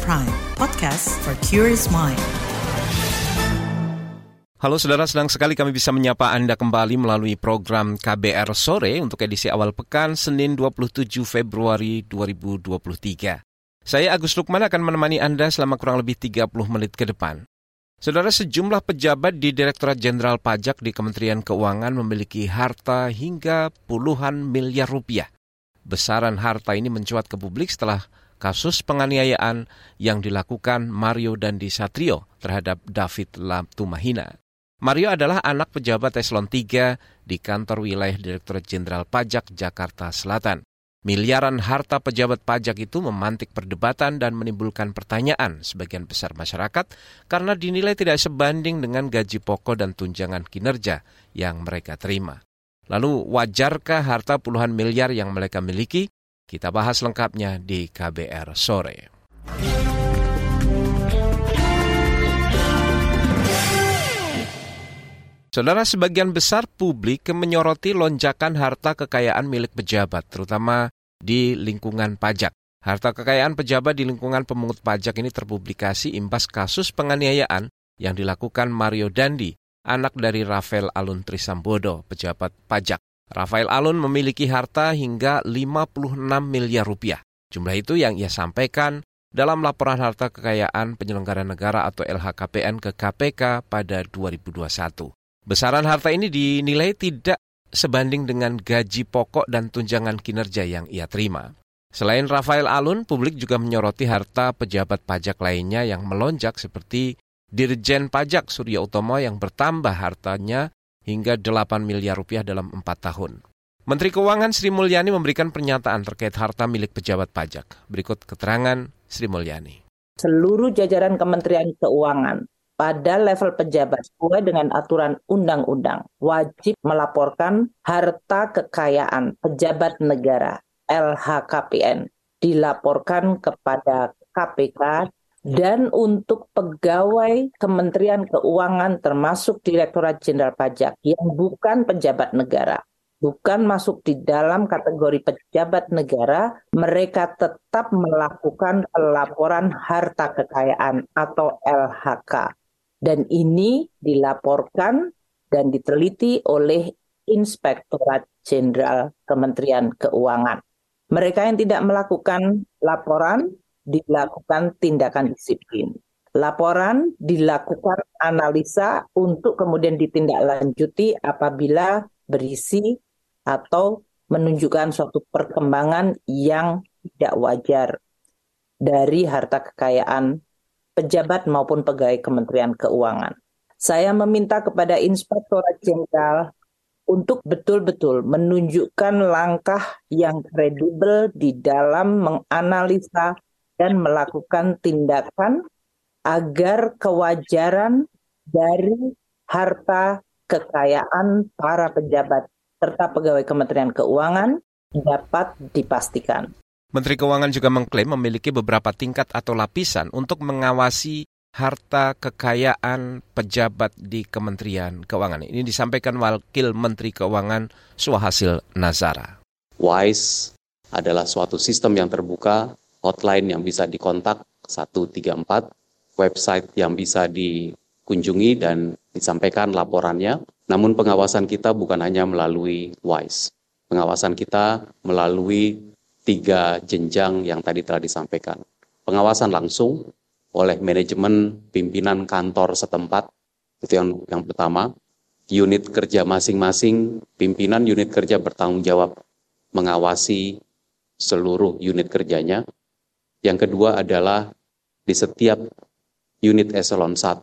Prime, 0.00 0.32
podcast 0.56 1.12
for 1.20 1.36
curious 1.44 1.92
mind. 1.92 2.16
Halo 4.56 4.80
saudara, 4.80 5.04
senang 5.04 5.28
sekali 5.28 5.52
kami 5.52 5.68
bisa 5.68 5.92
menyapa 5.92 6.32
Anda 6.32 6.56
kembali 6.56 6.96
melalui 6.96 7.36
program 7.36 8.00
KBR 8.00 8.56
Sore 8.56 8.96
untuk 9.04 9.20
edisi 9.20 9.52
awal 9.52 9.76
pekan 9.76 10.16
Senin 10.16 10.56
27 10.56 11.28
Februari 11.28 12.08
2023. 12.08 13.44
Saya 13.84 14.16
Agus 14.16 14.32
Lukman 14.32 14.64
akan 14.64 14.80
menemani 14.80 15.20
Anda 15.20 15.52
selama 15.52 15.76
kurang 15.76 16.00
lebih 16.00 16.16
30 16.16 16.48
menit 16.72 16.96
ke 16.96 17.04
depan. 17.04 17.44
Saudara, 18.00 18.32
sejumlah 18.32 18.88
pejabat 18.88 19.36
di 19.36 19.52
Direktorat 19.52 20.00
Jenderal 20.00 20.40
Pajak 20.40 20.80
di 20.80 20.96
Kementerian 20.96 21.44
Keuangan 21.44 21.92
memiliki 21.92 22.48
harta 22.48 23.12
hingga 23.12 23.68
puluhan 23.84 24.40
miliar 24.40 24.88
rupiah. 24.88 25.28
Besaran 25.84 26.40
harta 26.40 26.72
ini 26.72 26.88
mencuat 26.88 27.28
ke 27.28 27.36
publik 27.36 27.68
setelah 27.68 28.08
kasus 28.42 28.82
penganiayaan 28.82 29.70
yang 30.02 30.18
dilakukan 30.18 30.90
Mario 30.90 31.38
Dandi 31.38 31.70
Satrio 31.70 32.26
terhadap 32.42 32.82
David 32.82 33.38
Lamtumahina. 33.38 34.42
Mario 34.82 35.14
adalah 35.14 35.38
anak 35.46 35.70
pejabat 35.70 36.18
eselon 36.18 36.50
3 36.50 37.22
di 37.22 37.38
kantor 37.38 37.86
wilayah 37.86 38.18
Direktur 38.18 38.58
Jenderal 38.58 39.06
Pajak 39.06 39.54
Jakarta 39.54 40.10
Selatan. 40.10 40.66
Miliaran 41.02 41.58
harta 41.62 41.98
pejabat 41.98 42.46
pajak 42.46 42.78
itu 42.78 43.02
memantik 43.02 43.50
perdebatan 43.50 44.22
dan 44.22 44.38
menimbulkan 44.38 44.94
pertanyaan 44.94 45.58
sebagian 45.62 46.06
besar 46.06 46.30
masyarakat 46.38 46.86
karena 47.26 47.58
dinilai 47.58 47.98
tidak 47.98 48.22
sebanding 48.22 48.78
dengan 48.78 49.10
gaji 49.10 49.42
pokok 49.42 49.82
dan 49.82 49.98
tunjangan 49.98 50.46
kinerja 50.46 51.02
yang 51.34 51.66
mereka 51.66 51.98
terima. 51.98 52.38
Lalu 52.86 53.22
wajarkah 53.34 54.06
harta 54.06 54.38
puluhan 54.38 54.74
miliar 54.78 55.10
yang 55.10 55.34
mereka 55.34 55.58
miliki? 55.58 56.06
Kita 56.48 56.68
bahas 56.68 57.00
lengkapnya 57.00 57.56
di 57.62 57.88
KBR 57.88 58.52
sore. 58.52 59.12
Saudara, 65.52 65.84
sebagian 65.84 66.32
besar 66.32 66.64
publik 66.64 67.28
menyoroti 67.28 67.92
lonjakan 67.92 68.56
harta 68.56 68.96
kekayaan 68.96 69.44
milik 69.44 69.76
pejabat, 69.76 70.24
terutama 70.32 70.88
di 71.20 71.52
lingkungan 71.52 72.16
pajak. 72.16 72.56
Harta 72.80 73.12
kekayaan 73.12 73.52
pejabat 73.52 74.00
di 74.00 74.08
lingkungan 74.08 74.48
pemungut 74.48 74.80
pajak 74.80 75.12
ini 75.20 75.28
terpublikasi 75.28 76.16
imbas 76.16 76.48
kasus 76.48 76.88
penganiayaan 76.96 77.68
yang 78.00 78.16
dilakukan 78.16 78.72
Mario 78.72 79.12
Dandi, 79.12 79.52
anak 79.84 80.16
dari 80.16 80.40
Rafael 80.40 80.88
Alun 80.88 81.20
Trisambodo, 81.20 82.08
pejabat 82.08 82.56
pajak. 82.64 82.98
Rafael 83.32 83.66
Alun 83.72 83.96
memiliki 83.96 84.44
harta 84.46 84.92
hingga 84.92 85.40
56 85.42 86.14
miliar 86.44 86.84
rupiah. 86.84 87.24
Jumlah 87.48 87.76
itu 87.76 87.96
yang 87.96 88.16
ia 88.20 88.28
sampaikan 88.28 89.00
dalam 89.32 89.64
laporan 89.64 89.96
harta 90.00 90.28
kekayaan 90.28 91.00
penyelenggara 91.00 91.40
negara 91.42 91.88
atau 91.88 92.04
LHKPN 92.04 92.76
ke 92.78 92.92
KPK 92.92 93.64
pada 93.64 94.04
2021. 94.04 95.12
Besaran 95.42 95.88
harta 95.88 96.12
ini 96.12 96.28
dinilai 96.28 96.92
tidak 96.92 97.40
sebanding 97.72 98.28
dengan 98.28 98.60
gaji 98.60 99.08
pokok 99.08 99.48
dan 99.48 99.72
tunjangan 99.72 100.20
kinerja 100.20 100.68
yang 100.68 100.84
ia 100.92 101.08
terima. 101.08 101.56
Selain 101.92 102.24
Rafael 102.24 102.68
Alun, 102.68 103.04
publik 103.04 103.36
juga 103.36 103.60
menyoroti 103.60 104.08
harta 104.08 104.52
pejabat 104.56 105.04
pajak 105.04 105.36
lainnya 105.40 105.84
yang 105.84 106.04
melonjak 106.08 106.56
seperti 106.56 107.16
Dirjen 107.52 108.08
Pajak 108.08 108.48
Surya 108.48 108.80
Utomo 108.80 109.20
yang 109.20 109.36
bertambah 109.36 109.92
hartanya 109.92 110.72
hingga 111.06 111.38
8 111.38 111.82
miliar 111.82 112.18
rupiah 112.18 112.42
dalam 112.46 112.70
4 112.70 112.82
tahun. 112.82 113.42
Menteri 113.82 114.14
Keuangan 114.14 114.54
Sri 114.54 114.70
Mulyani 114.70 115.10
memberikan 115.10 115.50
pernyataan 115.50 116.06
terkait 116.06 116.38
harta 116.38 116.70
milik 116.70 116.94
pejabat 116.94 117.34
pajak. 117.34 117.66
Berikut 117.90 118.22
keterangan 118.22 118.86
Sri 119.10 119.26
Mulyani. 119.26 119.82
Seluruh 120.14 120.70
jajaran 120.70 121.18
Kementerian 121.18 121.74
Keuangan 121.82 122.46
pada 122.78 123.14
level 123.18 123.54
pejabat 123.58 124.02
sesuai 124.06 124.42
dengan 124.42 124.70
aturan 124.70 125.18
undang-undang 125.30 126.06
wajib 126.18 126.74
melaporkan 126.82 127.70
harta 127.86 128.54
kekayaan 128.54 129.38
pejabat 129.38 129.98
negara 130.02 130.58
LHKPN 130.90 132.10
dilaporkan 132.42 133.38
kepada 133.38 134.10
KPK 134.34 135.10
dan 135.42 135.90
untuk 135.90 136.48
pegawai 136.54 137.50
Kementerian 137.58 138.26
Keuangan 138.30 139.02
termasuk 139.02 139.58
Direktorat 139.66 140.22
Jenderal 140.22 140.54
Pajak 140.54 140.98
yang 141.02 141.34
bukan 141.34 141.82
pejabat 141.82 142.34
negara 142.34 142.78
bukan 143.22 143.62
masuk 143.62 144.02
di 144.02 144.18
dalam 144.18 144.66
kategori 144.66 145.22
pejabat 145.22 145.94
negara, 145.94 146.50
mereka 146.74 147.30
tetap 147.38 147.94
melakukan 147.94 148.82
laporan 148.98 149.70
harta 149.70 150.34
kekayaan 150.34 151.06
atau 151.14 151.62
LHK 151.62 152.50
dan 152.98 153.22
ini 153.30 153.86
dilaporkan 154.02 155.14
dan 155.46 155.70
diteliti 155.70 156.42
oleh 156.42 156.90
Inspektorat 157.22 158.26
Jenderal 158.42 159.14
Kementerian 159.22 159.94
Keuangan. 159.94 160.58
Mereka 161.14 161.46
yang 161.46 161.54
tidak 161.54 161.86
melakukan 161.86 162.66
laporan 162.82 163.54
dilakukan 163.82 164.78
tindakan 164.78 165.34
disiplin. 165.34 165.94
Laporan 166.32 167.12
dilakukan 167.20 168.08
analisa 168.16 169.04
untuk 169.12 169.60
kemudian 169.60 170.00
ditindaklanjuti 170.00 171.20
apabila 171.20 172.08
berisi 172.24 172.96
atau 173.44 174.00
menunjukkan 174.32 174.96
suatu 174.96 175.20
perkembangan 175.28 176.16
yang 176.24 176.80
tidak 177.04 177.34
wajar 177.36 177.88
dari 178.80 179.28
harta 179.28 179.60
kekayaan 179.60 180.40
pejabat 180.96 181.44
maupun 181.44 181.84
pegawai 181.84 182.16
Kementerian 182.24 182.72
Keuangan. 182.72 183.36
Saya 183.76 184.14
meminta 184.16 184.64
kepada 184.64 184.96
Inspektorat 184.96 185.82
Jenderal 185.84 186.54
untuk 187.04 187.42
betul-betul 187.42 188.22
menunjukkan 188.22 189.14
langkah 189.26 189.82
yang 190.08 190.40
kredibel 190.46 191.28
di 191.34 191.52
dalam 191.58 192.22
menganalisa 192.22 193.34
dan 193.82 193.98
melakukan 193.98 194.78
tindakan 194.78 195.66
agar 196.22 196.94
kewajaran 197.02 198.06
dari 198.46 199.18
harta 199.50 200.22
kekayaan 200.46 201.50
para 201.58 201.90
pejabat 201.90 202.46
serta 202.78 203.10
pegawai 203.10 203.42
Kementerian 203.42 203.90
Keuangan 203.90 204.62
dapat 204.94 205.58
dipastikan. 205.74 206.54
Menteri 206.94 207.18
Keuangan 207.18 207.50
juga 207.50 207.74
mengklaim 207.74 208.14
memiliki 208.14 208.54
beberapa 208.54 208.94
tingkat 208.94 209.34
atau 209.34 209.58
lapisan 209.58 210.14
untuk 210.14 210.46
mengawasi 210.46 211.26
harta 211.52 212.14
kekayaan 212.14 213.26
pejabat 213.34 213.98
di 213.98 214.22
Kementerian 214.22 215.02
Keuangan. 215.02 215.42
Ini 215.42 215.66
disampaikan 215.66 216.22
Wakil 216.22 216.70
Menteri 216.70 217.10
Keuangan 217.10 217.66
Suhasil 217.98 218.62
Nazara. 218.78 219.42
WISE 219.80 220.54
adalah 220.92 221.24
suatu 221.24 221.56
sistem 221.56 221.96
yang 221.96 222.12
terbuka, 222.12 222.76
hotline 223.02 223.52
yang 223.52 223.62
bisa 223.66 223.84
dikontak 223.84 224.46
134, 224.64 226.16
website 226.16 226.70
yang 226.78 226.94
bisa 226.94 227.26
dikunjungi 227.26 228.50
dan 228.62 228.94
disampaikan 229.10 229.74
laporannya. 229.74 230.40
Namun 230.70 230.94
pengawasan 230.94 231.50
kita 231.50 231.74
bukan 231.74 232.00
hanya 232.00 232.24
melalui 232.24 232.94
WISE. 233.02 233.52
Pengawasan 233.90 234.32
kita 234.32 234.88
melalui 235.04 235.76
tiga 236.22 236.78
jenjang 236.80 237.44
yang 237.44 237.60
tadi 237.60 237.82
telah 237.84 238.00
disampaikan. 238.00 238.56
Pengawasan 239.02 239.50
langsung 239.50 240.06
oleh 240.54 240.78
manajemen 240.78 241.58
pimpinan 241.74 242.24
kantor 242.24 242.78
setempat, 242.78 243.28
itu 243.82 243.92
yang, 243.98 244.08
yang 244.30 244.42
pertama. 244.46 244.94
Unit 245.52 245.84
kerja 245.90 246.22
masing-masing, 246.24 247.20
pimpinan 247.36 247.84
unit 247.84 248.08
kerja 248.08 248.38
bertanggung 248.40 248.80
jawab 248.80 249.18
mengawasi 249.74 250.62
seluruh 251.18 251.76
unit 251.82 252.08
kerjanya. 252.08 252.64
Yang 253.42 253.68
kedua 253.68 253.98
adalah 253.98 254.54
di 255.02 255.14
setiap 255.14 255.58
unit 256.42 256.70
eselon 256.78 257.18
1 257.18 257.42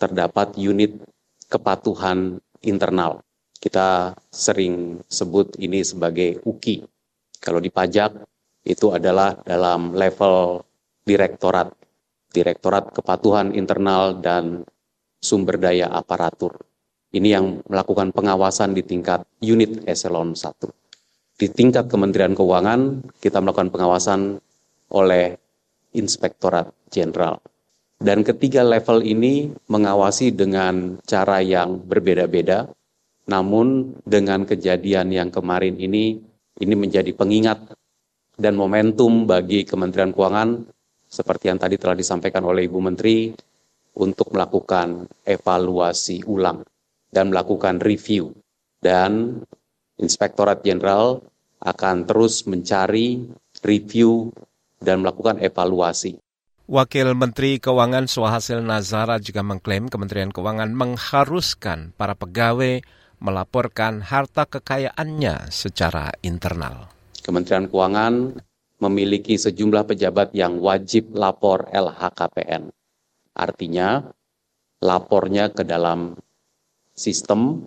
terdapat 0.00 0.56
unit 0.56 0.96
kepatuhan 1.52 2.40
internal. 2.64 3.20
Kita 3.58 4.14
sering 4.32 5.04
sebut 5.10 5.58
ini 5.60 5.84
sebagai 5.84 6.40
UKI, 6.46 6.86
kalau 7.42 7.58
di 7.58 7.68
pajak 7.68 8.14
itu 8.62 8.94
adalah 8.94 9.34
dalam 9.42 9.92
level 9.94 10.62
direktorat, 11.02 11.72
direktorat 12.30 12.94
kepatuhan 12.94 13.56
internal 13.56 14.14
dan 14.14 14.62
sumber 15.18 15.58
daya 15.58 15.90
aparatur. 15.90 16.54
Ini 17.08 17.28
yang 17.40 17.46
melakukan 17.66 18.12
pengawasan 18.12 18.76
di 18.76 18.84
tingkat 18.84 19.24
unit 19.40 19.82
eselon 19.88 20.36
1. 20.36 20.68
Di 21.38 21.48
tingkat 21.48 21.88
Kementerian 21.88 22.36
Keuangan, 22.36 23.00
kita 23.18 23.40
melakukan 23.40 23.72
pengawasan 23.72 24.42
oleh 24.92 25.36
Inspektorat 25.96 26.72
Jenderal. 26.88 27.40
Dan 27.98 28.22
ketiga 28.22 28.62
level 28.62 29.02
ini 29.02 29.50
mengawasi 29.66 30.30
dengan 30.30 31.02
cara 31.02 31.42
yang 31.42 31.82
berbeda-beda, 31.82 32.70
namun 33.26 33.98
dengan 34.06 34.46
kejadian 34.46 35.10
yang 35.10 35.28
kemarin 35.34 35.74
ini 35.76 36.22
ini 36.58 36.74
menjadi 36.78 37.10
pengingat 37.14 37.74
dan 38.38 38.54
momentum 38.54 39.26
bagi 39.26 39.66
Kementerian 39.66 40.14
Keuangan 40.14 40.62
seperti 41.08 41.50
yang 41.50 41.58
tadi 41.58 41.80
telah 41.80 41.96
disampaikan 41.96 42.44
oleh 42.44 42.68
Ibu 42.68 42.78
Menteri, 42.78 43.32
untuk 43.98 44.30
melakukan 44.30 45.10
evaluasi 45.26 46.22
ulang 46.24 46.62
dan 47.10 47.34
melakukan 47.34 47.82
review. 47.82 48.30
Dan 48.78 49.42
Inspektorat 49.98 50.62
Jenderal 50.62 51.18
akan 51.58 52.06
terus 52.06 52.46
mencari, 52.46 53.26
review, 53.66 54.30
dan 54.82 55.02
melakukan 55.02 55.42
evaluasi. 55.42 56.18
Wakil 56.68 57.16
Menteri 57.16 57.56
Keuangan 57.56 58.04
Suhasil 58.04 58.60
Nazara 58.60 59.16
juga 59.16 59.40
mengklaim 59.40 59.88
Kementerian 59.88 60.28
Keuangan 60.28 60.68
mengharuskan 60.76 61.96
para 61.96 62.12
pegawai 62.12 62.84
melaporkan 63.18 64.04
harta 64.04 64.44
kekayaannya 64.44 65.48
secara 65.48 66.12
internal. 66.20 66.92
Kementerian 67.24 67.72
Keuangan 67.72 68.36
memiliki 68.78 69.34
sejumlah 69.40 69.88
pejabat 69.90 70.36
yang 70.36 70.62
wajib 70.62 71.10
lapor 71.16 71.66
LHKPN. 71.72 72.70
Artinya, 73.34 74.04
lapornya 74.84 75.50
ke 75.50 75.66
dalam 75.66 76.14
sistem 76.94 77.64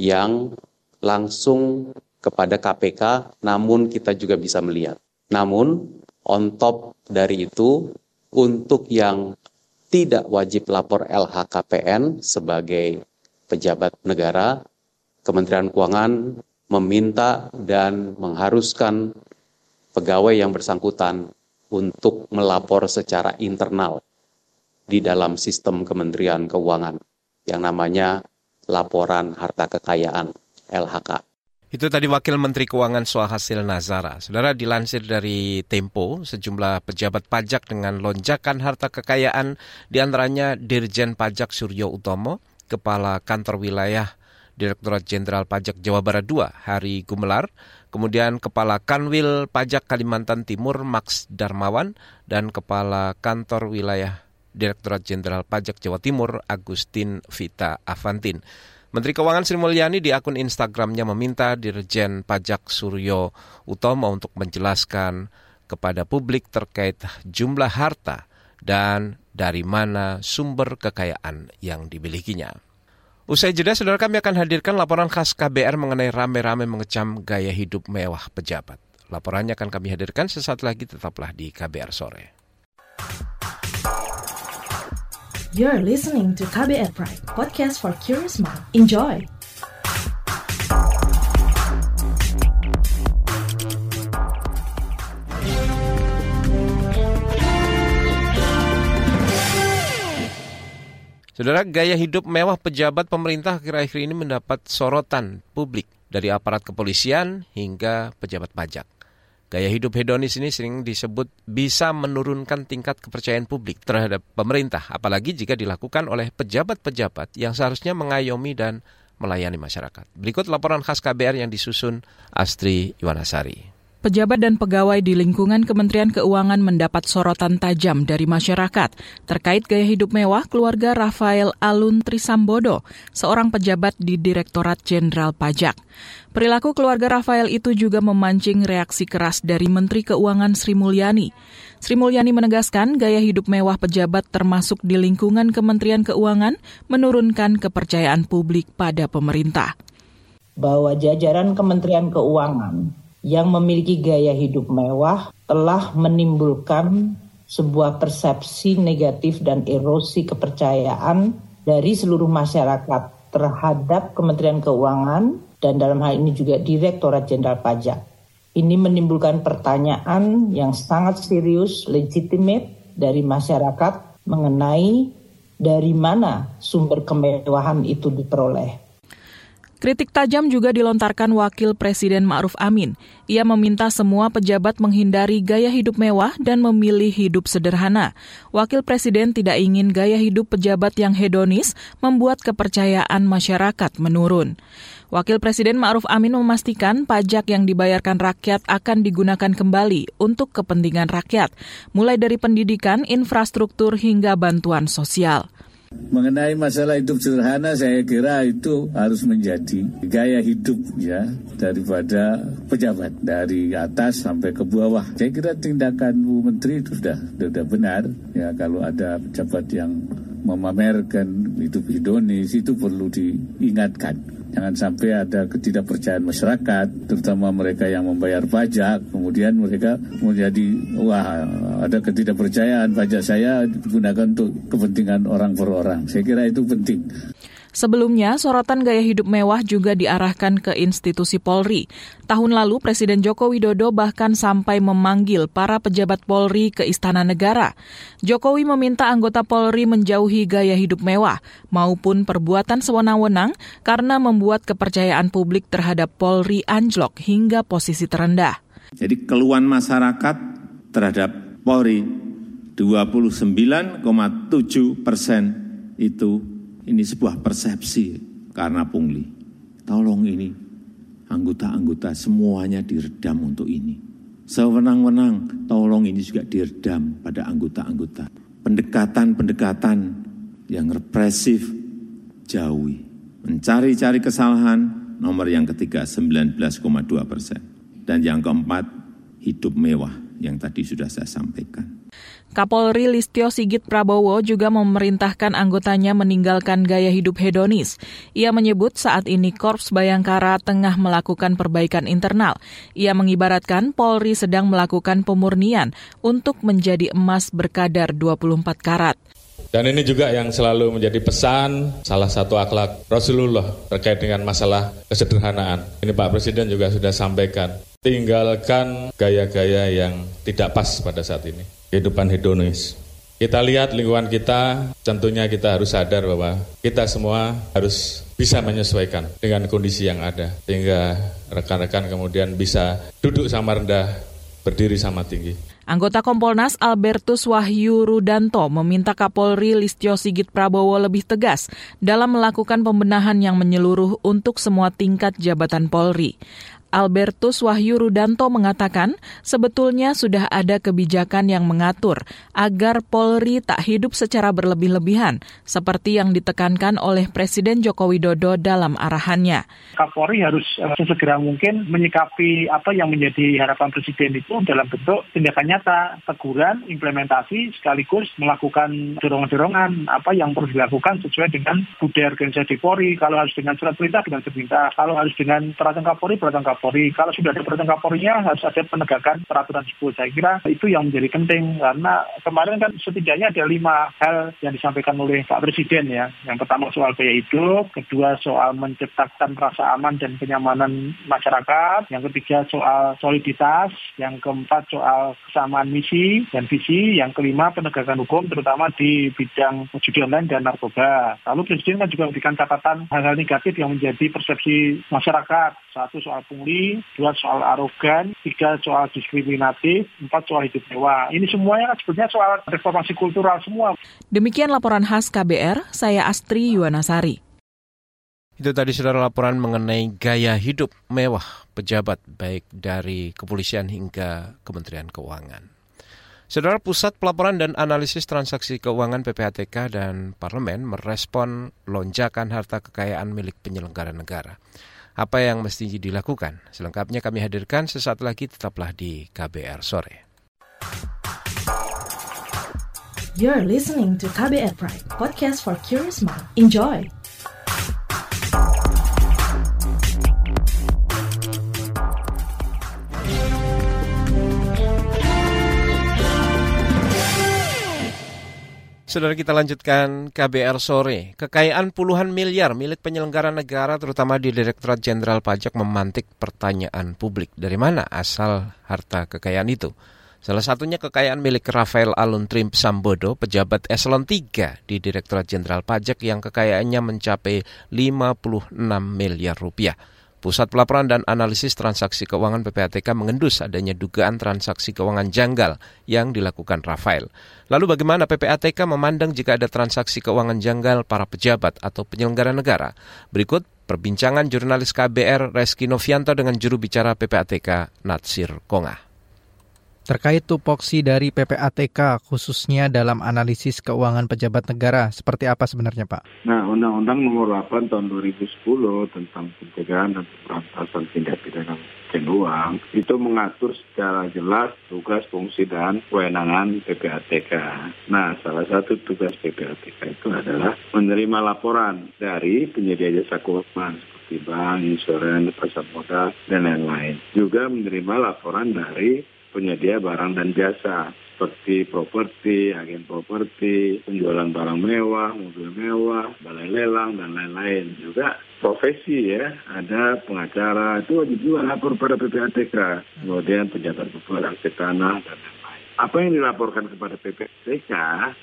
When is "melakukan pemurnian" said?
304.70-305.98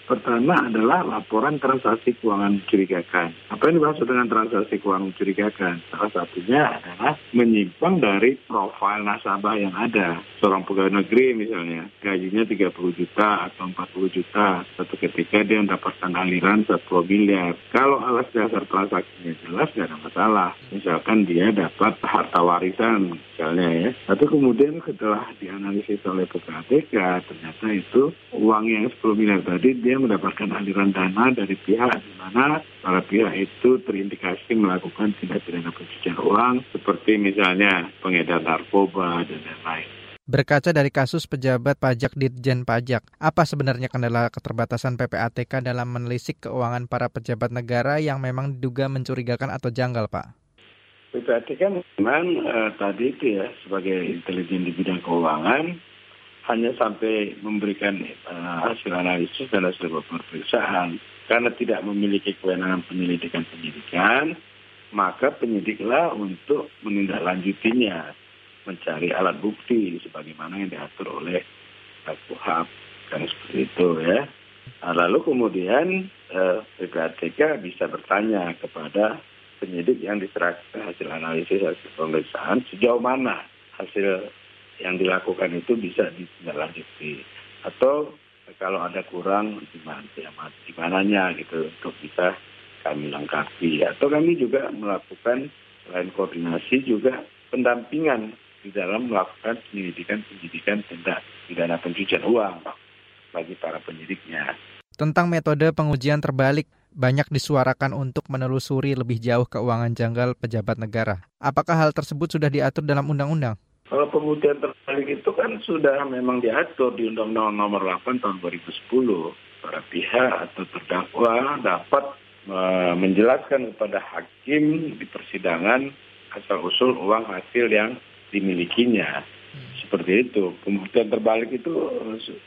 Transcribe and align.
pertama 0.07 0.55
adalah 0.71 1.03
laporan 1.03 1.59
transaksi 1.59 2.15
keuangan 2.15 2.63
mencurigakan. 2.63 3.35
Apa 3.51 3.67
yang 3.67 3.83
dimaksud 3.83 4.07
dengan 4.07 4.27
transaksi 4.31 4.79
keuangan 4.79 5.11
mencurigakan? 5.11 5.83
Salah 5.91 6.11
satunya 6.15 6.79
adalah 6.79 7.19
menyimpang 7.35 7.99
dari 7.99 8.39
profil 8.47 9.03
nasabah 9.03 9.55
yang 9.59 9.75
ada. 9.75 10.23
Seorang 10.39 10.63
pegawai 10.63 11.03
negeri 11.03 11.35
misalnya, 11.35 11.91
gajinya 11.99 12.47
30 12.47 12.71
juta 12.95 13.51
atau 13.51 13.67
40 13.67 14.15
juta. 14.15 14.63
Satu 14.79 14.95
ketika 14.95 15.43
dia 15.43 15.59
mendapatkan 15.59 16.11
aliran 16.15 16.63
10 16.63 16.79
miliar. 17.03 17.51
Kalau 17.75 17.99
alas 17.99 18.31
dasar 18.31 18.63
transaksinya 18.63 19.35
jelas, 19.43 19.67
tidak 19.75 19.91
ada 19.91 19.97
masalah. 19.99 20.49
Misalkan 20.71 21.27
dia 21.27 21.51
dapat 21.51 21.99
harta 21.99 22.39
warisan 22.39 23.19
misalnya 23.19 23.69
ya. 23.73 23.89
Atau 24.07 24.29
kemudian 24.29 24.79
setelah 24.85 25.25
dianalisis 25.41 25.99
oleh 26.05 26.29
PPATK, 26.29 26.93
ternyata 27.41 27.73
itu 27.73 28.13
uang 28.37 28.69
yang 28.69 28.85
10 29.01 29.17
miliar 29.17 29.41
tadi 29.41 29.73
dia 29.81 29.97
mendapatkan 29.97 30.45
aliran 30.45 30.93
dana 30.93 31.33
dari 31.33 31.57
pihak 31.57 31.89
di 31.89 32.13
mana 32.21 32.61
para 32.85 33.01
pihak 33.01 33.33
itu 33.33 33.81
terindikasi 33.81 34.53
melakukan 34.53 35.17
tindak 35.17 35.41
pidana 35.49 35.73
pencucian 35.73 36.21
uang 36.21 36.61
seperti 36.69 37.17
misalnya 37.17 37.89
pengedar 38.05 38.45
narkoba 38.45 39.25
dan 39.25 39.41
lain-lain. 39.41 39.89
Berkaca 40.29 40.69
dari 40.69 40.93
kasus 40.93 41.25
pejabat 41.25 41.81
pajak 41.81 42.13
Ditjen 42.13 42.61
Pajak, 42.61 43.09
apa 43.17 43.41
sebenarnya 43.41 43.89
kendala 43.89 44.29
keterbatasan 44.29 44.93
PPATK 44.93 45.65
dalam 45.65 45.89
menelisik 45.89 46.45
keuangan 46.45 46.85
para 46.85 47.09
pejabat 47.09 47.49
negara 47.49 47.97
yang 47.97 48.21
memang 48.21 48.53
diduga 48.53 48.85
mencurigakan 48.85 49.49
atau 49.49 49.73
janggal, 49.73 50.13
Pak? 50.13 50.37
PPATK 51.17 51.73
memang 51.97 52.25
uh, 52.45 52.69
tadi 52.77 53.17
itu 53.17 53.41
ya 53.41 53.49
sebagai 53.65 53.97
intelijen 53.97 54.61
di 54.61 54.71
bidang 54.77 55.01
keuangan 55.01 55.90
hanya 56.49 56.73
sampai 56.77 57.37
memberikan 57.45 58.01
uh, 58.25 58.71
hasil 58.71 58.89
analisis 58.93 59.47
dan 59.53 59.67
hasil 59.67 59.89
pemeriksaan. 59.89 60.97
Karena 61.29 61.53
tidak 61.55 61.85
memiliki 61.87 62.35
kewenangan 62.41 62.83
penyelidikan 62.89 63.47
penyidikan 63.47 64.35
maka 64.91 65.31
penyidiklah 65.39 66.11
untuk 66.15 66.67
menindaklanjutinya 66.83 68.11
mencari 68.67 69.09
alat 69.15 69.39
bukti 69.41 69.97
sebagaimana 70.03 70.61
yang 70.61 70.69
diatur 70.69 71.23
oleh 71.23 71.41
KUHAP 72.05 72.67
kan 73.09 73.21
seperti 73.25 73.57
itu 73.67 73.87
ya. 74.03 74.27
Nah, 74.85 74.93
lalu 74.93 75.25
kemudian 75.25 76.11
uh, 76.31 76.61
PPATK 76.77 77.63
bisa 77.65 77.89
bertanya 77.89 78.53
kepada 78.61 79.17
penyidik 79.57 80.01
yang 80.01 80.21
diserahkan 80.21 80.93
hasil 80.93 81.07
analisis 81.09 81.61
hasil 81.61 81.89
pemeriksaan 81.97 82.65
sejauh 82.69 83.01
mana 83.01 83.45
hasil 83.77 84.29
yang 84.81 84.97
dilakukan 84.97 85.53
itu 85.53 85.77
bisa 85.77 86.09
ditindaklanjuti 86.17 87.21
atau 87.63 88.11
kalau 88.57 88.83
ada 88.83 89.05
kurang 89.07 89.61
di 89.71 89.79
mana 89.85 90.03
di 90.65 90.71
mananya 90.75 91.31
gitu 91.37 91.69
untuk 91.69 91.93
bisa 92.01 92.35
kami 92.81 93.13
lengkapi 93.13 93.85
atau 93.85 94.09
kami 94.09 94.35
juga 94.35 94.73
melakukan 94.73 95.47
selain 95.85 96.09
koordinasi 96.17 96.83
juga 96.85 97.21
pendampingan 97.53 98.33
di 98.61 98.69
dalam 98.69 99.09
melakukan 99.09 99.57
penyelidikan-penyelidikan 99.69 100.85
tindak 100.85 101.21
pidana 101.49 101.77
pencucian 101.81 102.21
uang 102.25 102.61
bagi 103.33 103.57
para 103.57 103.81
penyidiknya. 103.81 104.53
Tentang 104.93 105.31
metode 105.31 105.65
pengujian 105.73 106.21
terbalik, 106.21 106.69
banyak 106.93 107.25
disuarakan 107.31 107.95
untuk 107.95 108.27
menelusuri 108.29 108.93
lebih 108.93 109.17
jauh 109.17 109.47
keuangan 109.47 109.95
janggal 109.95 110.37
pejabat 110.37 110.77
negara. 110.77 111.25
Apakah 111.41 111.79
hal 111.79 111.91
tersebut 111.95 112.37
sudah 112.37 112.51
diatur 112.51 112.85
dalam 112.85 113.07
undang-undang? 113.09 113.57
Kalau 113.91 114.07
pembuktian 114.07 114.55
terbalik 114.63 115.19
itu 115.19 115.35
kan 115.35 115.59
sudah 115.67 116.07
memang 116.07 116.39
diatur 116.39 116.95
di 116.95 117.11
Undang-Undang 117.11 117.59
Nomor 117.59 117.83
8 117.99 118.23
Tahun 118.23 118.39
2010. 118.39 118.87
Para 119.59 119.83
pihak 119.91 120.31
atau 120.47 120.63
terdakwa 120.71 121.59
dapat 121.59 122.15
menjelaskan 122.95 123.75
kepada 123.75 123.99
hakim 123.99 124.95
di 124.95 125.05
persidangan 125.05 125.91
asal-usul 126.39 126.95
uang 127.03 127.27
hasil 127.35 127.67
yang 127.67 127.99
dimilikinya. 128.31 129.27
Seperti 129.83 130.23
itu. 130.23 130.55
Pembuktian 130.63 131.11
terbalik 131.11 131.51
itu 131.51 131.91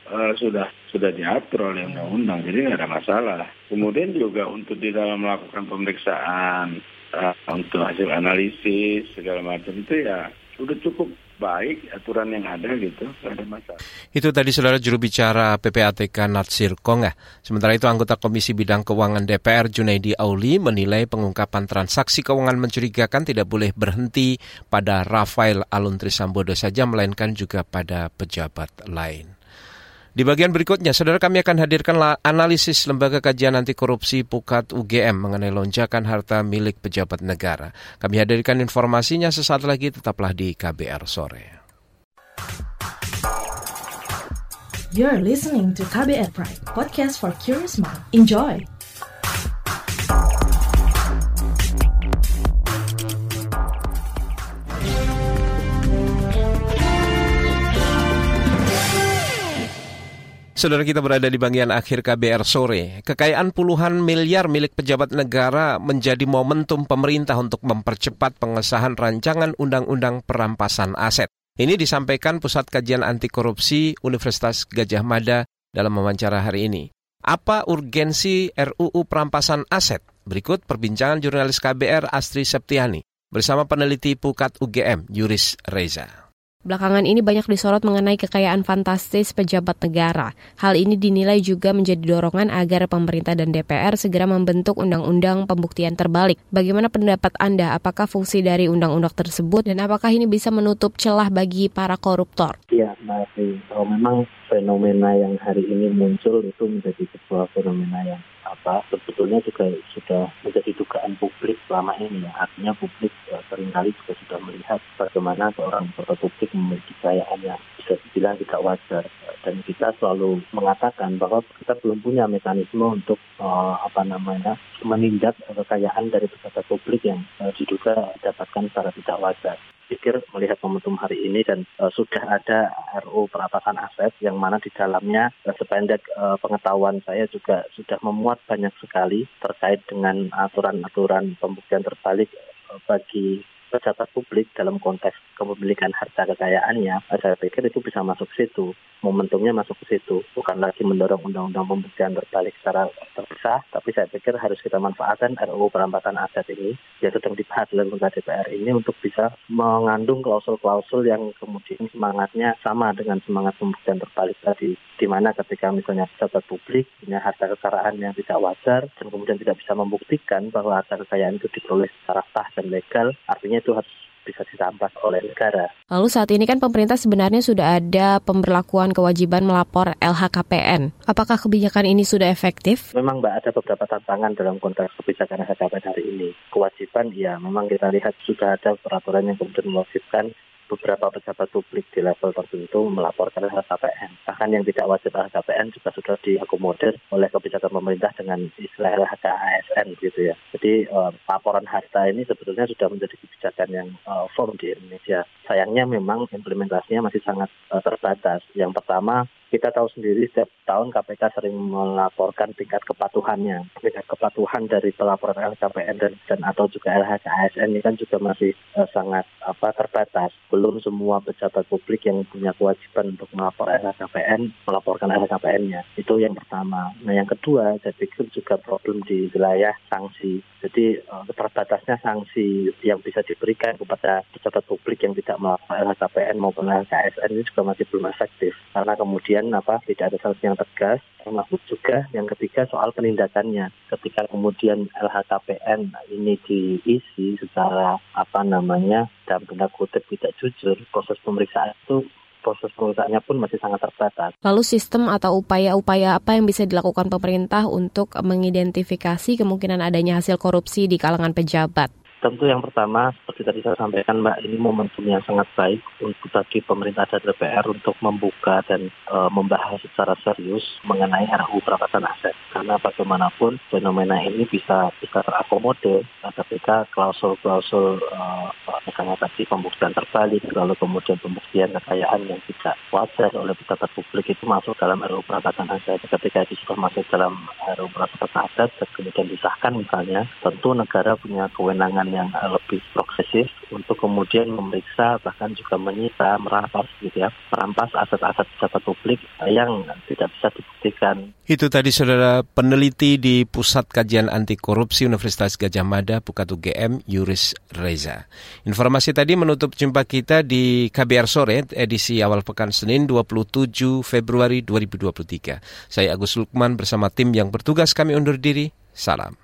uh, 0.08 0.32
sudah 0.40 0.72
sudah 0.88 1.12
diatur 1.12 1.76
oleh 1.76 1.84
undang-undang, 1.84 2.40
jadi 2.40 2.72
nggak 2.72 2.80
ada 2.80 2.88
masalah. 2.88 3.44
Kemudian 3.68 4.16
juga 4.16 4.48
untuk 4.48 4.80
di 4.80 4.88
dalam 4.88 5.20
melakukan 5.20 5.68
pemeriksaan, 5.68 6.80
uh, 7.12 7.36
untuk 7.52 7.84
hasil 7.84 8.08
analisis 8.08 9.12
segala 9.12 9.44
macam 9.44 9.76
itu 9.76 10.08
ya 10.08 10.32
sudah 10.56 10.78
cukup 10.80 11.12
baik 11.38 11.90
aturan 11.90 12.30
yang 12.30 12.46
ada 12.46 12.70
gitu, 12.78 13.10
ada 13.26 13.44
masalah. 13.44 13.80
Itu 14.14 14.30
tadi 14.30 14.50
saudara 14.54 14.78
juru 14.78 15.02
bicara 15.02 15.58
PPATK 15.58 16.30
Natsir 16.30 16.78
Konga. 16.78 17.12
Sementara 17.42 17.74
itu 17.74 17.90
anggota 17.90 18.16
Komisi 18.16 18.54
Bidang 18.54 18.86
Keuangan 18.86 19.26
DPR 19.26 19.66
Junaidi 19.66 20.14
Auli 20.14 20.62
menilai 20.62 21.10
pengungkapan 21.10 21.66
transaksi 21.66 22.22
keuangan 22.22 22.56
mencurigakan 22.56 23.26
tidak 23.26 23.50
boleh 23.50 23.74
berhenti 23.74 24.38
pada 24.70 25.02
Rafael 25.02 25.66
Aluntri 25.66 26.14
Sambodo 26.14 26.54
saja, 26.54 26.86
melainkan 26.86 27.34
juga 27.34 27.66
pada 27.66 28.08
pejabat 28.14 28.86
lain. 28.86 29.33
Di 30.14 30.22
bagian 30.22 30.54
berikutnya, 30.54 30.94
saudara 30.94 31.18
kami 31.18 31.42
akan 31.42 31.66
hadirkan 31.66 31.98
analisis 32.22 32.86
Lembaga 32.86 33.18
Kajian 33.18 33.58
Anti 33.58 33.74
Korupsi 33.74 34.22
Pukat 34.22 34.70
UGM 34.70 35.18
mengenai 35.18 35.50
lonjakan 35.50 36.06
harta 36.06 36.38
milik 36.46 36.78
pejabat 36.78 37.18
negara. 37.18 37.74
Kami 37.98 38.22
hadirkan 38.22 38.62
informasinya 38.62 39.34
sesaat 39.34 39.66
lagi, 39.66 39.90
tetaplah 39.90 40.30
di 40.30 40.54
KBR 40.54 41.02
Sore. 41.10 41.44
You're 44.94 45.18
listening 45.18 45.74
to 45.74 45.82
KBR 45.90 46.30
Pride, 46.30 46.62
podcast 46.70 47.18
for 47.18 47.34
curious 47.42 47.82
mind. 47.82 47.98
Enjoy! 48.14 48.73
Saudara 60.64 60.80
kita 60.80 61.04
berada 61.04 61.28
di 61.28 61.36
bagian 61.36 61.68
akhir 61.68 62.00
KBR 62.00 62.40
sore. 62.40 63.04
Kekayaan 63.04 63.52
puluhan 63.52 64.00
miliar 64.00 64.48
milik 64.48 64.72
pejabat 64.72 65.12
negara 65.12 65.76
menjadi 65.76 66.24
momentum 66.24 66.88
pemerintah 66.88 67.36
untuk 67.36 67.60
mempercepat 67.68 68.40
pengesahan 68.40 68.96
rancangan 68.96 69.52
undang-undang 69.60 70.24
perampasan 70.24 70.96
aset. 70.96 71.28
Ini 71.60 71.76
disampaikan 71.76 72.40
Pusat 72.40 72.80
Kajian 72.80 73.04
Anti 73.04 73.28
Korupsi 73.28 73.92
Universitas 74.08 74.64
Gajah 74.64 75.04
Mada 75.04 75.44
dalam 75.68 76.00
wawancara 76.00 76.40
hari 76.40 76.72
ini. 76.72 76.88
Apa 77.20 77.68
urgensi 77.68 78.48
RUU 78.56 79.04
perampasan 79.04 79.68
aset? 79.68 80.00
Berikut 80.24 80.64
perbincangan 80.64 81.20
jurnalis 81.20 81.60
KBR 81.60 82.08
Astri 82.08 82.48
Septiani 82.48 83.04
bersama 83.28 83.68
peneliti 83.68 84.16
Pukat 84.16 84.64
UGM 84.64 85.12
Yuris 85.12 85.60
Reza. 85.68 86.23
Belakangan 86.64 87.04
ini 87.04 87.20
banyak 87.20 87.44
disorot 87.44 87.84
mengenai 87.84 88.16
kekayaan 88.16 88.64
fantastis 88.64 89.36
pejabat 89.36 89.84
negara. 89.84 90.32
Hal 90.56 90.80
ini 90.80 90.96
dinilai 90.96 91.36
juga 91.44 91.76
menjadi 91.76 92.00
dorongan 92.00 92.48
agar 92.48 92.88
pemerintah 92.88 93.36
dan 93.36 93.52
DPR 93.52 94.00
segera 94.00 94.24
membentuk 94.24 94.80
undang-undang 94.80 95.44
pembuktian 95.44 95.92
terbalik. 95.92 96.40
Bagaimana 96.48 96.88
pendapat 96.88 97.36
Anda? 97.36 97.76
Apakah 97.76 98.08
fungsi 98.08 98.40
dari 98.40 98.64
undang-undang 98.64 99.12
tersebut 99.12 99.68
dan 99.68 99.76
apakah 99.84 100.08
ini 100.08 100.24
bisa 100.24 100.48
menutup 100.48 100.96
celah 100.96 101.28
bagi 101.28 101.68
para 101.68 102.00
koruptor? 102.00 102.56
Ya, 102.72 102.96
Mbak 103.04 103.36
Kalau 103.68 103.84
memang 103.84 104.24
fenomena 104.48 105.12
yang 105.12 105.36
hari 105.44 105.68
ini 105.68 105.92
muncul 105.92 106.40
itu 106.48 106.64
menjadi 106.64 107.04
sebuah 107.12 107.52
fenomena 107.52 108.00
yang 108.08 108.24
apa 108.44 108.84
sebetulnya 108.92 109.40
juga 109.42 109.72
sudah 109.96 110.28
menjadi 110.44 110.70
dugaan 110.76 111.16
publik 111.18 111.56
selama 111.66 111.96
ini 112.00 112.24
ya. 112.24 112.32
Artinya 112.36 112.72
publik 112.76 113.12
ya, 113.28 113.40
sering 113.48 113.72
kali 113.72 113.90
juga 114.04 114.12
sudah 114.24 114.38
melihat 114.44 114.80
bagaimana 115.00 115.50
seorang 115.56 115.84
pejabat 115.96 116.18
publik 116.20 116.50
memiliki 116.52 116.92
kekayaan 117.00 117.40
yang 117.42 117.60
bisa 117.80 117.94
dibilang 118.08 118.36
tidak 118.40 118.60
wajar. 118.64 119.04
Dan 119.44 119.60
kita 119.68 119.92
selalu 120.00 120.40
mengatakan 120.56 121.20
bahwa 121.20 121.44
kita 121.60 121.76
belum 121.84 122.00
punya 122.00 122.24
mekanisme 122.24 122.80
untuk 122.80 123.20
uh, 123.36 123.76
apa 123.84 124.00
namanya 124.08 124.56
menindak 124.80 125.36
kekayaan 125.52 126.08
dari 126.08 126.24
pejabat 126.28 126.64
publik 126.64 127.04
yang 127.04 127.20
uh, 127.44 127.52
diduga 127.52 128.12
didapatkan 128.20 128.72
secara 128.72 128.90
tidak 128.96 129.20
wajar 129.20 129.56
pikir 129.94 130.26
melihat 130.34 130.58
momentum 130.58 130.98
hari 130.98 131.22
ini 131.22 131.46
dan 131.46 131.62
uh, 131.78 131.86
sudah 131.94 132.42
ada 132.42 132.74
RU 133.06 133.30
perampasan 133.30 133.78
aset 133.78 134.10
yang 134.18 134.34
mana 134.34 134.58
di 134.58 134.74
dalamnya 134.74 135.30
uh, 135.46 135.54
sependek 135.54 136.02
uh, 136.18 136.34
pengetahuan 136.42 136.98
saya 137.06 137.30
juga 137.30 137.62
sudah 137.78 138.02
memuat 138.02 138.42
banyak 138.50 138.74
sekali 138.82 139.30
terkait 139.38 139.86
dengan 139.86 140.26
aturan-aturan 140.34 141.38
pembuktian 141.38 141.86
terbalik 141.86 142.28
bagi 142.90 143.46
pejabat 143.74 144.06
publik 144.14 144.46
dalam 144.54 144.78
konteks 144.78 145.18
kepemilikan 145.34 145.90
harta 145.98 146.30
kekayaannya, 146.30 147.02
saya 147.18 147.34
pikir 147.34 147.66
itu 147.66 147.82
bisa 147.82 148.06
masuk 148.06 148.30
ke 148.30 148.46
situ. 148.46 148.70
Momentumnya 149.02 149.52
masuk 149.52 149.76
ke 149.82 149.98
situ. 149.98 150.22
Bukan 150.32 150.62
lagi 150.62 150.86
mendorong 150.86 151.26
undang-undang 151.26 151.66
pembuktian 151.66 152.14
terbalik 152.14 152.54
secara 152.62 152.86
terpisah, 153.12 153.60
tapi 153.68 153.90
saya 153.92 154.06
pikir 154.08 154.38
harus 154.38 154.56
kita 154.62 154.78
manfaatkan 154.78 155.36
RUU 155.36 155.68
perampasan 155.68 156.16
aset 156.16 156.46
ini, 156.54 156.78
yang 157.02 157.12
sedang 157.12 157.34
dibahas 157.36 157.68
oleh 157.74 157.84
pemerintah 157.84 158.14
DPR 158.14 158.48
ini 158.54 158.70
untuk 158.72 158.96
bisa 159.02 159.34
mengandung 159.50 160.24
klausul-klausul 160.24 161.04
yang 161.04 161.34
kemudian 161.36 161.84
semangatnya 161.90 162.56
sama 162.64 162.94
dengan 162.96 163.20
semangat 163.26 163.58
pembuktian 163.60 164.00
terbalik 164.00 164.38
tadi. 164.40 164.78
Di 164.94 165.10
mana 165.10 165.34
ketika 165.34 165.74
misalnya 165.74 166.06
pejabat 166.14 166.46
publik 166.46 166.86
punya 167.02 167.18
harta 167.18 167.50
kekayaan 167.50 167.98
yang 167.98 168.14
tidak 168.14 168.38
wajar 168.40 168.86
dan 168.86 169.06
kemudian 169.10 169.36
tidak 169.36 169.58
bisa 169.58 169.74
membuktikan 169.74 170.48
bahwa 170.48 170.80
harta 170.80 171.02
kekayaan 171.02 171.36
itu 171.36 171.50
diperoleh 171.50 171.90
secara 172.00 172.22
sah 172.32 172.48
dan 172.56 172.70
legal, 172.70 173.12
artinya 173.28 173.58
itu 173.64 173.72
harus 173.72 173.88
bisa 174.24 174.40
ditampas 174.48 174.92
oleh 175.04 175.20
negara. 175.20 175.68
Lalu 175.92 176.08
saat 176.08 176.32
ini 176.32 176.48
kan 176.48 176.56
pemerintah 176.56 176.96
sebenarnya 176.96 177.44
sudah 177.44 177.80
ada 177.80 178.18
pemberlakuan 178.24 178.96
kewajiban 178.96 179.44
melapor 179.44 179.92
LHKPN. 180.00 180.96
Apakah 181.04 181.36
kebijakan 181.36 181.84
ini 181.84 182.02
sudah 182.02 182.32
efektif? 182.32 182.96
Memang 182.96 183.20
Mbak 183.20 183.34
ada 183.44 183.50
beberapa 183.52 183.84
tantangan 183.84 184.32
dalam 184.32 184.56
konteks 184.56 184.96
kebijakan 185.00 185.44
LHKPN 185.44 185.84
hari 185.84 186.02
ini. 186.08 186.28
Kewajiban 186.48 187.12
ya 187.12 187.36
memang 187.36 187.68
kita 187.68 187.92
lihat 187.92 188.16
sudah 188.24 188.56
ada 188.56 188.76
peraturan 188.80 189.28
yang 189.28 189.36
kemudian 189.36 189.68
mewajibkan 189.68 190.32
beberapa 190.74 191.06
pejabat 191.14 191.48
publik 191.54 191.86
di 191.94 192.02
level 192.02 192.34
tertentu 192.34 192.90
melaporkan 192.90 193.46
LHKPN. 193.46 194.10
Bahkan 194.26 194.48
yang 194.50 194.66
tidak 194.66 194.90
wajib 194.90 195.14
LHKPN 195.14 195.70
juga 195.70 195.88
sudah 195.94 196.16
diakomodir 196.20 196.98
oleh 197.14 197.28
kebijakan 197.30 197.70
pemerintah 197.70 198.10
dengan 198.18 198.50
istilah 198.58 198.98
LHKASN 198.98 199.86
gitu 200.02 200.34
ya. 200.34 200.34
Jadi 200.58 200.90
uh, 200.90 201.14
laporan 201.30 201.64
harta 201.64 202.10
ini 202.10 202.26
sebetulnya 202.26 202.66
sudah 202.66 202.90
menjadi 202.90 203.14
kebijakan 203.14 203.68
yang 203.70 203.88
uh, 204.10 204.26
firm 204.34 204.58
di 204.58 204.74
Indonesia. 204.74 205.22
Sayangnya 205.46 205.86
memang 205.86 206.26
implementasinya 206.34 207.06
masih 207.06 207.22
sangat 207.22 207.48
uh, 207.70 207.80
terbatas. 207.80 208.42
Yang 208.58 208.82
pertama 208.82 209.30
kita 209.54 209.70
tahu 209.70 209.86
sendiri 209.94 210.26
setiap 210.26 210.50
tahun 210.66 210.90
KPK 210.90 211.38
sering 211.38 211.54
melaporkan 211.54 212.50
tingkat 212.58 212.82
kepatuhannya. 212.90 213.70
Tingkat 213.78 214.02
kepatuhan 214.10 214.66
dari 214.66 214.90
pelaporan 214.90 215.54
LHKPN 215.54 215.96
dan, 216.02 216.12
dan 216.26 216.40
atau 216.42 216.66
juga 216.66 216.90
LHKASN 216.98 217.70
ini 217.70 217.78
kan 217.78 217.94
juga 217.94 218.18
masih 218.18 218.50
uh, 218.74 218.90
sangat 218.90 219.22
apa 219.46 219.70
terbatas. 219.78 220.34
Belum 220.50 220.82
semua 220.82 221.22
pejabat 221.22 221.70
publik 221.70 222.02
yang 222.02 222.26
punya 222.26 222.50
kewajiban 222.58 223.14
untuk 223.14 223.30
melapor 223.30 223.70
LHKPN 223.70 224.50
melaporkan 224.66 225.14
LHKPN-nya. 225.14 225.86
Itu 225.94 226.18
yang 226.18 226.34
pertama. 226.34 226.90
Nah 227.06 227.14
yang 227.14 227.30
kedua 227.30 227.78
saya 227.78 227.94
pikir 227.94 228.26
juga 228.34 228.58
problem 228.58 229.06
di 229.06 229.30
wilayah 229.30 229.78
sanksi. 229.86 230.42
Jadi 230.66 230.98
uh, 231.06 231.22
terbatasnya 231.30 232.02
sanksi 232.02 232.74
yang 232.82 232.98
bisa 232.98 233.22
diberikan 233.22 233.78
kepada 233.78 234.26
pejabat 234.34 234.66
publik 234.66 234.98
yang 235.06 235.14
tidak 235.14 235.38
melapor 235.38 235.78
LHKPN 235.78 236.42
maupun 236.42 236.66
LHKSN 236.66 237.30
ini 237.30 237.46
juga 237.46 237.62
masih 237.70 237.86
belum 237.92 238.10
efektif. 238.10 238.56
Karena 238.74 238.98
kemudian 238.98 239.43
kemudian 239.44 239.60
apa 239.60 239.76
tidak 239.84 240.08
ada 240.08 240.18
sanksi 240.24 240.48
yang 240.48 240.56
tegas 240.56 241.04
termasuk 241.20 241.60
juga 241.68 242.08
yang 242.16 242.24
ketiga 242.32 242.64
soal 242.72 242.88
penindakannya 242.96 243.68
ketika 243.92 244.24
kemudian 244.32 244.88
LHKPN 244.96 245.92
ini 246.08 246.40
diisi 246.48 247.36
secara 247.36 248.00
apa 248.16 248.40
namanya 248.40 249.04
dalam 249.28 249.44
tanda 249.44 249.68
kutip 249.68 250.00
tidak 250.08 250.32
jujur 250.40 250.80
proses 250.88 251.20
pemeriksaan 251.20 251.76
itu 251.84 252.08
proses 252.40 252.72
pemeriksaannya 252.76 253.20
pun 253.24 253.40
masih 253.40 253.56
sangat 253.56 253.80
terbatas. 253.80 254.36
Lalu 254.44 254.62
sistem 254.64 255.08
atau 255.08 255.40
upaya-upaya 255.40 256.20
apa 256.20 256.36
yang 256.36 256.44
bisa 256.44 256.68
dilakukan 256.68 257.08
pemerintah 257.08 257.64
untuk 257.64 258.12
mengidentifikasi 258.12 259.40
kemungkinan 259.40 259.80
adanya 259.80 260.20
hasil 260.20 260.36
korupsi 260.36 260.84
di 260.84 261.00
kalangan 261.00 261.32
pejabat? 261.32 261.88
Tentu 262.24 262.48
yang 262.48 262.64
pertama, 262.64 263.12
seperti 263.12 263.44
tadi 263.44 263.60
saya 263.60 263.76
sampaikan 263.76 264.24
Mbak, 264.24 264.48
ini 264.48 264.56
momentum 264.56 265.04
yang 265.04 265.20
sangat 265.28 265.44
baik 265.52 265.84
untuk 266.00 266.32
bagi 266.32 266.64
pemerintah 266.64 267.04
dan 267.04 267.20
DPR 267.20 267.68
untuk 267.68 267.92
membuka 268.00 268.64
dan 268.64 268.88
e, 268.88 269.16
membahas 269.28 269.76
secara 269.84 270.16
serius 270.24 270.64
mengenai 270.88 271.28
RUU 271.28 271.60
perampasan 271.60 272.08
aset. 272.08 272.32
Karena 272.48 272.80
bagaimanapun 272.80 273.60
fenomena 273.68 274.16
ini 274.24 274.48
bisa 274.48 274.88
bisa 275.04 275.20
terakomodir 275.20 276.00
ketika 276.24 276.88
klausul-klausul 276.96 278.00
e, 278.00 278.20
misalnya 278.88 279.20
tadi 279.20 279.44
pembuktian 279.44 279.92
terbalik, 279.92 280.48
lalu 280.56 280.72
kemudian 280.80 281.20
pembuktian 281.20 281.76
kekayaan 281.76 282.24
yang 282.24 282.40
tidak 282.48 282.80
wajar 282.88 283.28
oleh 283.36 283.52
pejabat 283.52 283.92
publik 283.92 284.32
itu 284.32 284.48
masuk 284.48 284.72
dalam 284.80 285.04
RUU 285.04 285.20
perampasan 285.28 285.68
aset. 285.68 286.00
Ketika 286.00 286.48
itu 286.48 286.56
sudah 286.64 286.88
masuk 286.88 287.04
dalam 287.12 287.36
RUU 287.76 287.92
perampasan 287.92 288.48
aset 288.48 288.72
kemudian 288.96 289.28
disahkan 289.28 289.76
misalnya, 289.76 290.24
tentu 290.40 290.72
negara 290.72 291.20
punya 291.20 291.52
kewenangan 291.52 292.13
yang 292.14 292.30
lebih 292.30 292.78
progresif 292.94 293.50
untuk 293.74 293.98
kemudian 293.98 294.46
memeriksa 294.54 295.18
bahkan 295.20 295.50
juga 295.58 295.74
menyita 295.74 296.38
merampas 296.38 296.86
gitu 297.02 297.26
ya 297.26 297.30
merampas 297.50 297.90
aset-aset 297.90 298.46
pejabat 298.56 298.82
publik 298.86 299.20
yang 299.50 299.82
tidak 300.06 300.30
bisa 300.38 300.48
dibuktikan. 300.54 301.16
Itu 301.44 301.68
tadi 301.68 301.90
saudara 301.92 302.40
peneliti 302.40 303.20
di 303.20 303.44
Pusat 303.44 303.86
Kajian 303.90 304.32
Anti 304.32 304.56
Korupsi 304.56 305.04
Universitas 305.04 305.58
Gajah 305.60 305.84
Mada 305.84 306.22
Pukat 306.22 306.48
UGM 306.54 307.04
Yuris 307.04 307.52
Reza. 307.74 308.30
Informasi 308.64 309.12
tadi 309.12 309.36
menutup 309.36 309.76
jumpa 309.76 310.08
kita 310.08 310.40
di 310.40 310.88
KBR 310.88 311.28
sore 311.28 311.68
edisi 311.76 312.24
awal 312.24 312.40
pekan 312.40 312.72
Senin 312.72 313.04
27 313.04 314.00
Februari 314.00 314.64
2023. 314.64 315.60
Saya 315.92 316.16
Agus 316.16 316.40
Lukman 316.40 316.80
bersama 316.80 317.12
tim 317.12 317.34
yang 317.36 317.52
bertugas 317.52 317.92
kami 317.92 318.16
undur 318.16 318.40
diri. 318.40 318.72
Salam. 318.94 319.43